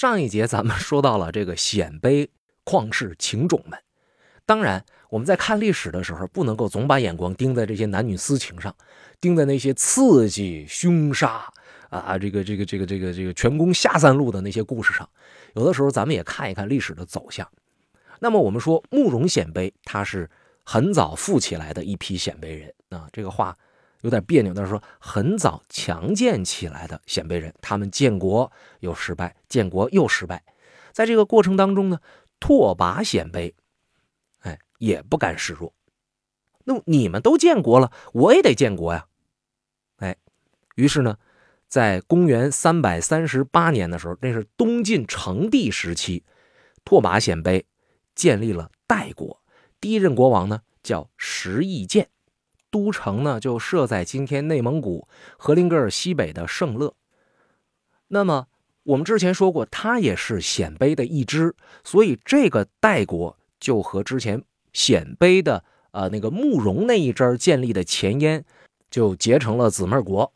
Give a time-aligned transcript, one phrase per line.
[0.00, 2.28] 上一节咱们说到了这个鲜卑
[2.64, 3.76] 旷世情种们，
[4.46, 8.72] 当然我们在看历史的时候，不能够总把眼光盯在这些男女私情上，
[9.20, 11.52] 盯在那些刺激、凶杀
[11.90, 15.08] 啊，这个、这个、这个、这个、这个全攻下三路的那些故事上。
[15.54, 17.50] 有的时候，咱们也看一看历史的走向。
[18.20, 20.30] 那么，我们说慕容鲜卑，他是
[20.62, 23.58] 很早富起来的一批鲜卑人啊，这个话
[24.02, 28.50] 有点别扭，但是说很早强健起来的鲜卑人，他们建国
[28.80, 30.44] 又失败，建国又失败，
[30.92, 32.00] 在这个过程当中呢，
[32.40, 33.54] 拓跋鲜卑，
[34.40, 35.74] 哎，也不甘示弱。
[36.64, 39.06] 那你们都建国了，我也得建国呀，
[39.98, 40.16] 哎，
[40.76, 41.18] 于是呢。
[41.70, 46.24] 在公元三百三十八年的时候，那是东晋成帝时期，
[46.82, 47.64] 拓跋鲜卑
[48.14, 49.42] 建立了代国。
[49.78, 52.08] 第一任国王呢叫石义建，
[52.70, 56.94] 都城呢就设在今天内蒙古和林格尔西北的圣乐。
[58.08, 58.46] 那么
[58.84, 61.54] 我们之前说过，他也是鲜卑的一支，
[61.84, 68.44] 所以这个代国就和之前鲜卑的呃那个慕容那一支建立的前燕
[68.90, 70.32] 就结成了姊妹国。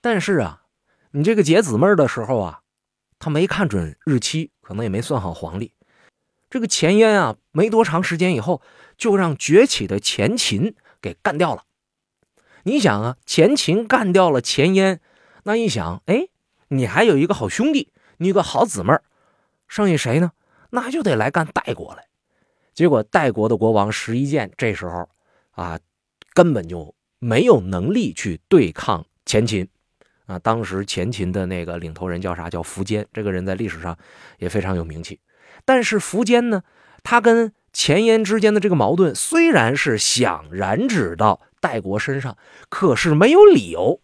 [0.00, 0.62] 但是啊，
[1.12, 2.62] 你这个结姊妹的时候啊，
[3.20, 5.74] 他没看准日期，可能也没算好黄历。
[6.50, 8.60] 这个前燕啊，没多长时间以后，
[8.96, 11.64] 就让崛起的前秦给干掉了。
[12.62, 15.00] 你想啊，前秦干掉了前燕，
[15.42, 16.28] 那一想，哎，
[16.68, 18.94] 你还有一个好兄弟，你有个好姊妹，
[19.66, 20.32] 剩下谁呢？
[20.70, 22.02] 那就得来干代国了。
[22.72, 25.08] 结果代国的国王石一建这时候
[25.50, 25.78] 啊，
[26.32, 29.68] 根本就没有能力去对抗前秦。
[30.26, 32.48] 啊，当时前秦的那个领头人叫啥？
[32.48, 33.06] 叫苻坚。
[33.12, 33.98] 这个人在历史上
[34.38, 35.18] 也非常有名气。
[35.64, 36.62] 但是苻坚呢，
[37.02, 42.36] 他跟前燕之间的这个矛盾虽然是想染指到代国身上，
[42.68, 44.00] 可是没有理由。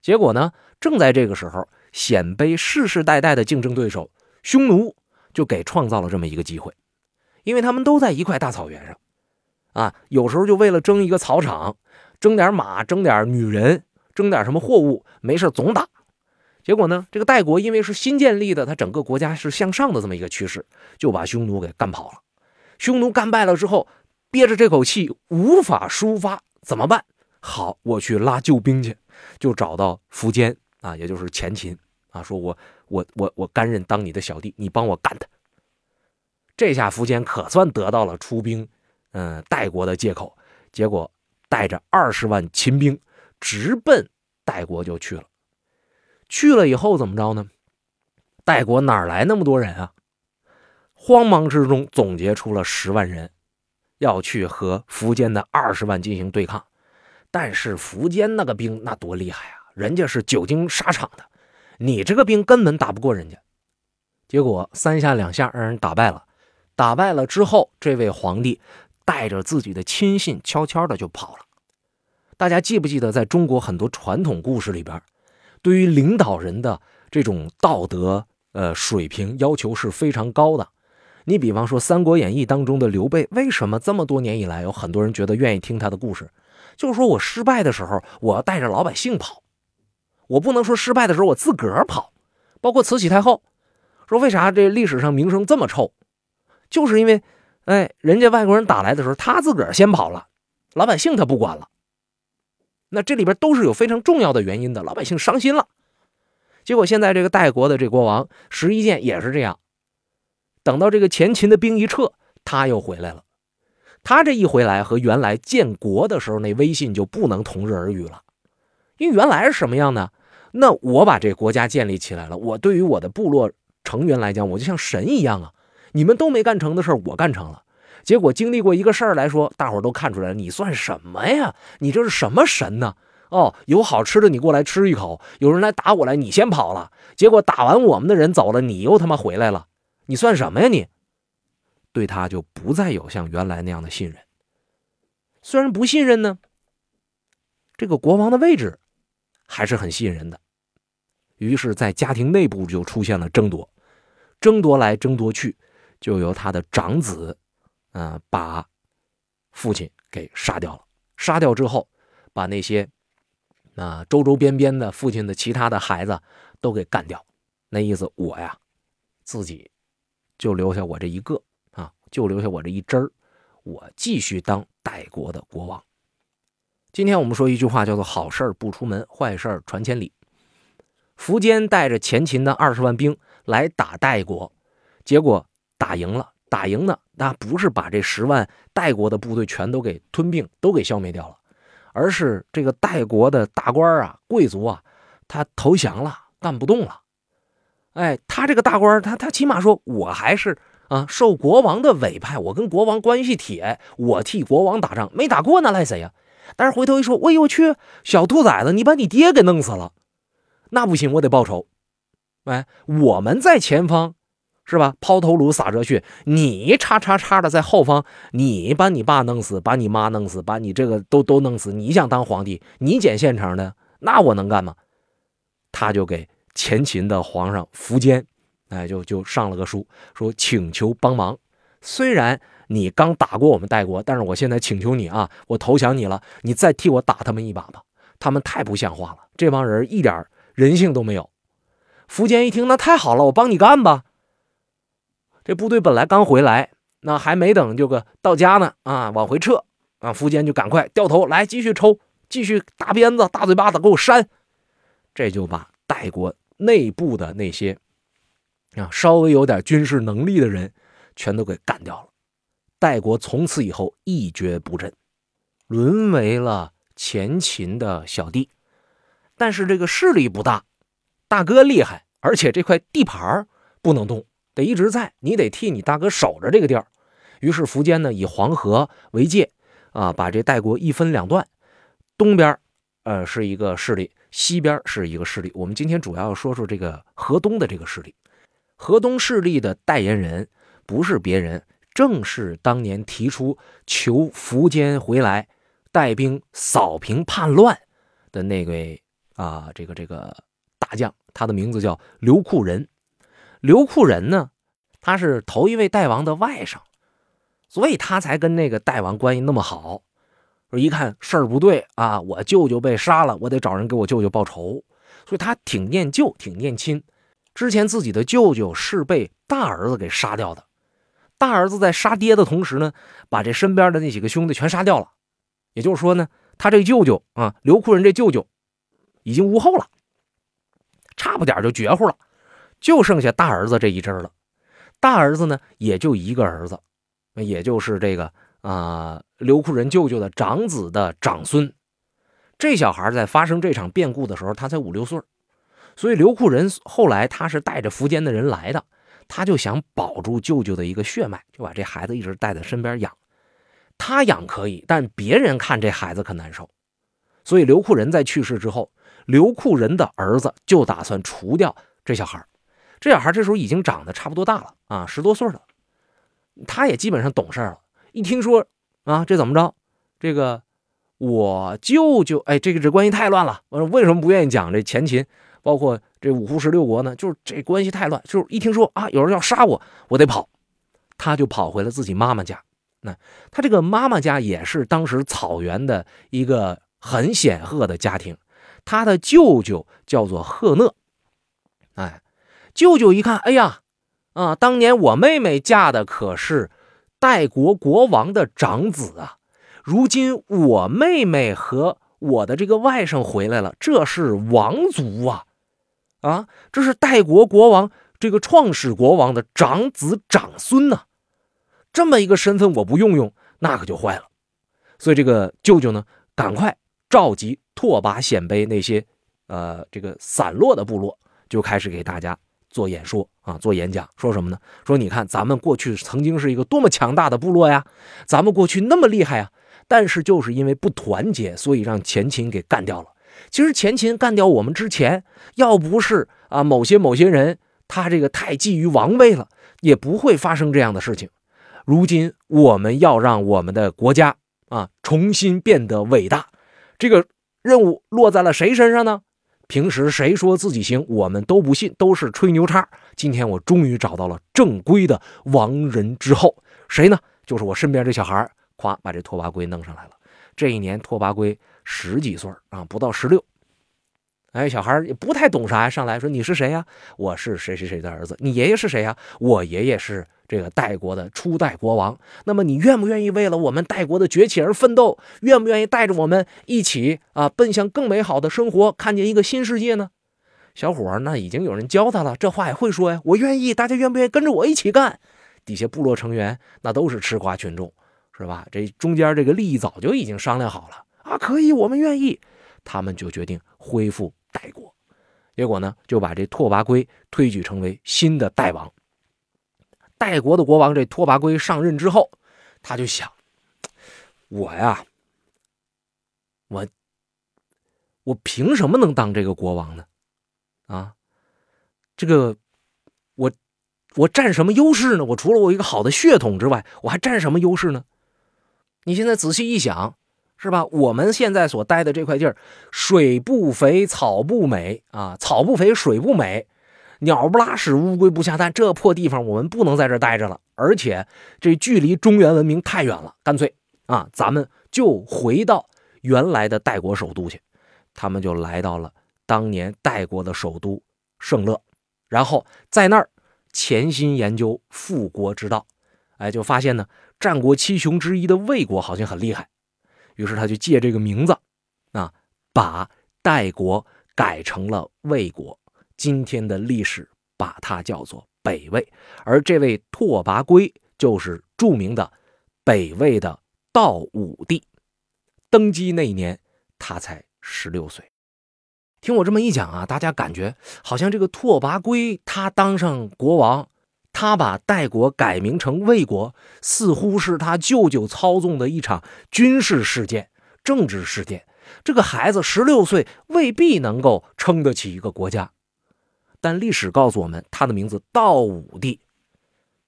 [0.00, 4.10] 结果呢，正在这个时候，鲜卑世世代代的竞争对手
[4.42, 4.94] 匈奴
[5.34, 6.72] 就给创造了这么一个机会，
[7.44, 8.96] 因为他们都在一块大草原上，
[9.72, 11.76] 啊，有时候就为了争一个草场，
[12.18, 13.84] 争点马，争点女人。
[14.12, 15.86] 争点什么货物，没事总打，
[16.64, 20.66] 结果呢，这个代国因为是新建立的，他整个国家是向上的这么一个趋势，
[20.98, 22.18] 就把匈奴给干跑了。
[22.80, 23.86] 匈奴干败了之后，
[24.30, 27.04] 憋着这口气无法抒发，怎么办？
[27.40, 28.96] 好，我去拉救兵去，
[29.38, 31.76] 就找到苻坚啊，也就是前秦
[32.08, 32.56] 啊，说我
[32.88, 35.26] 我我我甘任当你的小弟，你帮我干他。
[36.56, 38.66] 这下苻坚可算得到了出兵，
[39.12, 40.34] 嗯，代国的借口，
[40.72, 41.12] 结果
[41.50, 42.98] 带着二十万秦兵。
[43.38, 44.08] 直奔
[44.44, 45.24] 代国就去了，
[46.30, 47.46] 去了以后怎么着呢？
[48.42, 49.92] 代国哪来那么多人啊？
[51.02, 53.30] 慌忙之中总结出了十万人，
[54.00, 56.62] 要去和苻坚的二十万进行对抗。
[57.30, 59.72] 但是苻坚那个兵那多厉害啊！
[59.72, 61.24] 人家是久经沙场的，
[61.78, 63.38] 你这个兵根本打不过人家。
[64.28, 66.26] 结果三下两下让人打败了。
[66.76, 68.60] 打败了之后，这位皇帝
[69.06, 71.46] 带着自己的亲信悄悄的就跑了。
[72.36, 75.02] 大家记不记得，在中国很多传统故事里边，
[75.62, 76.78] 对于领导人的
[77.10, 80.68] 这种道德呃水平要求是非常高的。
[81.24, 86.30] 你比方说《三国演义》当中的刘备，为什么这么多年以来有很多人觉得愿意听他的故事？
[86.76, 89.42] 就是说我失败的时候，我要带着老百姓跑，
[90.28, 92.12] 我不能说失败的时候我自个儿跑。
[92.60, 93.42] 包括慈禧太后
[94.08, 95.92] 说，为啥这历史上名声这么臭？
[96.68, 97.22] 就是因为，
[97.64, 100.28] 哎，人家外国人打来的时候，他自个儿先跑了，
[100.74, 101.68] 老百姓他不管了。
[102.90, 105.68] 那这里边都是有非常重要的原因的，老百姓伤心了。
[106.64, 109.58] 结果现在这个代国的这国王石一建也是这样，
[110.70, 112.12] 等到这个前秦的兵一撤，
[112.44, 113.24] 他又回来了。
[114.04, 118.20] 他这一回来，和原来建国的时候那威信就不能同日而语了。
[118.98, 120.10] 因为原来是什么样呢？
[120.52, 123.50] 那我把这国家建立起来了，我对于我的部落
[123.82, 125.50] 成员来讲，我就像神一样啊！
[125.90, 127.64] 你们都没干成的事我干成了。
[128.04, 131.56] 结果经历过一个事儿来说，大伙儿都看出来了，你算什么呀？
[131.80, 132.94] 你这是什么神呢？
[133.30, 136.92] 哦，有好吃的你过来吃一口，有人来打我来，你先跑了。
[137.16, 139.66] 结果打完我们的人走了，你又他妈回来了，
[140.10, 140.66] 你算什么呀？
[140.66, 140.88] 你
[141.92, 144.20] 对他就不再有像原来那样的信任。
[145.40, 146.40] 虽然不信任呢，
[147.76, 148.80] 这个国王的位置
[149.46, 150.40] 还是很吸引人的。
[151.36, 153.70] 于是，在家庭内部就出现了争夺，
[154.40, 155.56] 争夺来争夺去，
[156.00, 157.38] 就由他的长子。
[157.92, 158.68] 嗯，把
[159.52, 160.84] 父亲给杀掉了。
[161.16, 161.88] 杀掉之后，
[162.32, 162.88] 把那些
[163.76, 166.20] 啊周周边边的父亲的其他的孩子
[166.60, 167.24] 都给干掉。
[167.68, 168.58] 那意思，我呀
[169.22, 169.70] 自己
[170.40, 171.42] 就留下我这一个
[171.72, 173.10] 啊，就留下我这一支儿，
[173.62, 175.84] 我继续当代国的国王。
[176.92, 180.14] 今天我们说一句话，叫做“好事不出门，坏事传千里”。
[181.14, 183.14] 苻坚带着前秦的二十万兵
[183.44, 184.50] 来打代国，
[185.04, 185.46] 结果
[185.76, 186.32] 打赢了。
[186.48, 191.36] 打赢呢，那不是把这十万代国的部队全都给吞并、都给消灭掉了，
[191.92, 194.82] 而是这个代国的大官啊、贵族啊，
[195.28, 196.99] 他投降了，干不动了。
[198.00, 200.56] 哎，他这个大官，他他起码说，我还是
[200.88, 206.12] 啊受国王的委派，我跟国王关系铁，我替国王打仗，没打过那赖谁呀？
[206.56, 209.92] 但是回头一说，哎呦我去，小兔崽子，你把你爹给弄死了，
[210.70, 211.66] 那不行，我得报仇。
[212.44, 214.14] 哎，我们在前方。
[214.62, 214.94] 是吧？
[215.00, 221.72] 抛头颅洒热血，你叉叉叉的在后方，你把你爸弄死，把你妈弄死，把你这个都都弄死。
[221.72, 224.76] 你想当皇帝，你捡现成的，那我能干吗？
[225.72, 228.26] 他就给前秦的皇上苻坚，
[228.68, 231.38] 哎，就就上了个书，说请求帮忙。
[231.80, 237.82] 虽然你刚打过我们代国，但是我现在请求你啊，我投降你了，你再替我打他们一把吧。
[238.18, 241.30] 他们太不像话了，这帮人一点人性都没有。
[242.06, 244.04] 苻坚一听，那太好了，我帮你干吧。
[245.42, 249.64] 这部队本来刚回来，那还没等就个到家呢啊，往回撤
[250.00, 251.98] 啊，苻坚就赶快掉头来继续抽，
[252.28, 254.28] 继续大鞭子、大嘴巴子给我扇，
[255.14, 257.76] 这就把代国内部的那些
[258.76, 260.72] 啊稍微有点军事能力的人
[261.16, 262.08] 全都给干掉了。
[262.78, 264.92] 代国从此以后一蹶不振，
[265.66, 268.48] 沦为了前秦的小弟。
[269.36, 270.64] 但是这个势力不大，
[271.28, 273.46] 大哥厉害，而且这块地盘
[273.82, 274.26] 不能动。
[274.54, 276.86] 得一直在，你得替你大哥守着这个地儿。
[277.40, 279.52] 于是苻坚呢，以黄河为界，
[279.92, 281.46] 啊，把这代国一分两段，
[282.18, 282.58] 东边
[283.04, 285.50] 呃，是一个势力，西边是一个势力。
[285.54, 288.14] 我们今天主要说说这个河东的这个势力。
[288.76, 290.48] 河东势力的代言人
[290.86, 291.62] 不是别人，
[291.92, 295.48] 正是当年提出求苻坚回来
[295.92, 297.78] 带兵扫平叛乱
[298.30, 299.02] 的那位
[299.36, 300.34] 啊，这个这个
[300.78, 302.88] 大将，他的名字叫刘库仁。
[303.60, 304.50] 刘库仁呢，
[305.00, 306.78] 他是头一位代王的外甥，
[307.68, 310.02] 所以他才跟那个代王关系那么好。
[310.70, 314.84] 说一看事儿不对啊，我舅舅被杀了，我得找人给我舅舅报仇，
[315.26, 317.02] 所以他挺念旧，挺念亲。
[317.54, 320.64] 之前自己的舅舅是被大儿子给杀掉的，
[321.36, 322.92] 大儿子在杀爹的同时呢，
[323.28, 325.10] 把这身边的那几个兄弟全杀掉了。
[325.74, 328.46] 也就是说呢，他这舅舅啊，刘库仁这舅舅
[329.24, 329.88] 已经无后了，
[331.16, 332.16] 差不点就绝户了。
[332.80, 334.30] 就剩下大儿子这一支了，
[335.00, 336.78] 大儿子呢也就一个儿子，
[337.34, 341.72] 也就是这个啊刘库仁舅舅的长子的长孙。
[342.58, 345.18] 这小孩在发生这场变故的时候，他才五六岁，
[345.96, 348.84] 所以刘库仁后来他是带着苻坚的人来的，
[349.28, 353.16] 他就想保住舅舅的一个血脉，就把这孩子一直带在身边养。
[353.96, 356.68] 他养可以，但别人看这孩子可难受，
[357.44, 358.92] 所以刘库仁在去世之后，
[359.26, 361.74] 刘库仁的儿子就打算除掉
[362.04, 362.44] 这小孩。
[362.98, 365.62] 这小孩这时候已经长得差不多大了啊，十多岁了，
[366.66, 367.78] 他也基本上懂事了。
[368.12, 368.66] 一听说
[369.04, 369.74] 啊，这怎么着？
[370.18, 370.62] 这个
[371.18, 373.62] 我舅舅，哎，这个这关系太乱了。
[373.68, 375.24] 我说为什么不愿意讲这前秦，
[375.62, 377.14] 包括这五胡十六国呢？
[377.16, 380.48] 就是这关系太乱，就是一听说啊，有人要杀我，我得跑，
[381.16, 382.62] 他就跑回了自己妈妈家。
[383.00, 383.16] 那
[383.50, 388.36] 他这个妈妈家也是当时草原的一个很显赫的家庭，
[388.84, 390.94] 他的舅舅叫做赫讷，
[391.94, 392.22] 哎。
[392.72, 393.80] 舅舅一看，哎呀，
[394.34, 396.70] 啊，当年我妹妹嫁的可是
[397.20, 399.36] 代国国王的长子啊，
[399.84, 405.44] 如今我妹妹和我的这个外甥回来了，这是王族啊，
[406.22, 411.02] 啊，这是代国国王这个创始国王的长子长孙呢，
[411.92, 414.24] 这么一个身份我不用用，那可就坏了。
[414.98, 416.76] 所以这个舅舅呢，赶快
[417.08, 419.06] 召集拓跋鲜卑那些
[419.46, 422.38] 呃这个散落的部落，就开始给大家。
[422.70, 424.56] 做演说啊，做演讲，说什么呢？
[424.86, 427.84] 说你看，咱们过去曾经是一个多么强大的部落呀，
[428.26, 429.50] 咱们过去那么厉害啊，
[429.88, 433.08] 但是就是因为不团结，所以让前秦给干掉了。
[433.50, 435.24] 其实前秦干掉我们之前，
[435.56, 437.58] 要不是啊某些某些人
[437.88, 439.48] 他这个太觊觎王位了，
[439.80, 441.28] 也不会发生这样的事情。
[441.84, 444.36] 如今我们要让我们的国家
[444.68, 446.46] 啊重新变得伟大，
[446.98, 447.26] 这个
[447.62, 449.22] 任务落在了谁身上呢？
[449.70, 452.88] 平时谁说自己行，我们都不信，都是吹牛叉。
[453.14, 457.16] 今天我终于找到了正规的亡人之后，谁呢？
[457.46, 460.10] 就是我身边这小孩夸，把这拓跋圭弄上来了。
[460.56, 463.40] 这一年拓跋圭十几岁啊，不到十六。
[464.52, 466.84] 哎，小孩也不太懂啥呀，上来说你是谁呀？
[467.16, 468.36] 我是谁谁谁的儿子。
[468.40, 469.16] 你爷爷是谁呀？
[469.38, 470.26] 我爷爷是。
[470.48, 475.16] 这个代国的初代国王，那么你愿不愿意为了我们代国的崛起而奋斗？
[475.42, 480.10] 愿不愿意带着我们一起啊，奔向更美好的生活，看见一个新世界呢？
[480.74, 483.20] 小伙那已经有人教他了，这话也会说呀。
[483.26, 485.20] 我愿意，大家愿不愿意跟着我一起干？
[485.64, 487.92] 底下部落成员那都是吃瓜群众，
[488.36, 488.66] 是吧？
[488.72, 492.40] 这中间这个利益早就已经商量好了啊，可以，我们愿意。
[492.82, 494.94] 他们就决定恢复代国，
[495.56, 498.92] 结果呢，就把这拓跋圭推举成为新的代王。
[500.18, 502.30] 代国的国王这拓跋圭上任之后，
[502.82, 503.32] 他就想：
[504.48, 505.04] 我呀，
[506.68, 506.86] 我
[508.24, 510.04] 我凭什么能当这个国王呢？
[510.86, 511.14] 啊，
[512.16, 512.56] 这个
[513.34, 513.50] 我
[514.16, 515.24] 我占什么优势呢？
[515.24, 518.04] 我除了我一个好的血统之外，我还占什么优势呢？
[519.04, 520.18] 你现在仔细一想，
[520.62, 520.84] 是吧？
[520.84, 522.54] 我们现在所待的这块地儿，
[522.90, 526.66] 水不肥，草不美啊，草不肥，水不美，
[527.20, 530.60] 鸟不拉屎，乌龟不下蛋，这破地方我们不能在这待着了。
[530.74, 531.26] 而且
[531.60, 533.74] 这距离中原文明太远了，干脆
[534.04, 535.88] 啊，咱们就回到
[536.20, 537.62] 原来的代国首都去。
[538.12, 539.12] 他们就来到了。
[539.46, 541.02] 当年代国的首都
[541.38, 541.80] 圣乐，
[542.28, 543.30] 然后在那儿
[543.72, 545.86] 潜心研究复国之道，
[546.36, 547.06] 哎，就发现呢，
[547.40, 549.68] 战国七雄之一的魏国好像很厉害，
[550.40, 551.54] 于是他就借这个名字，
[552.12, 552.32] 啊，
[552.72, 553.10] 把
[553.42, 555.78] 代国改成了魏国。
[556.16, 557.28] 今天的历史
[557.58, 559.06] 把它叫做北魏，
[559.44, 562.32] 而这位拓跋圭就是著名的
[562.82, 563.60] 北魏的
[563.92, 564.82] 道武帝。
[565.68, 566.58] 登基那一年，
[566.98, 568.32] 他才十六岁。
[569.20, 573.89] 听我这么一讲啊，大家感觉好像这个拓跋圭他当上国王，
[574.40, 580.48] 他把代国改名成魏国，似乎是他舅舅操纵的一场军事事件、
[580.82, 581.66] 政治事件。
[582.02, 585.72] 这个孩子十六岁，未必能够撑得起一个国家。
[586.58, 589.20] 但历史告诉我们，他的名字道武帝，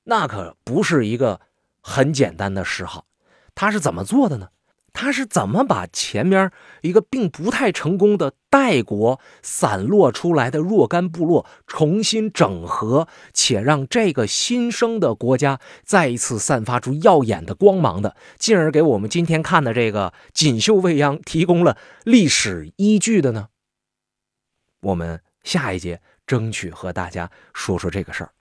[0.04, 1.42] 那可不是一个
[1.82, 3.04] 很简单的谥号。
[3.54, 4.48] 他是怎么做的呢？
[4.92, 6.50] 他是怎么把前面
[6.82, 23.48] 一个并不太成功的代国散落出来的若干部落重新整合，且让这个新生的国家再一次散发出耀眼的光芒的，进而给我们今天看的这个锦绣未央提供了历史依据的呢？
[24.82, 28.32] 我们下一节争取和大家说说这个事儿。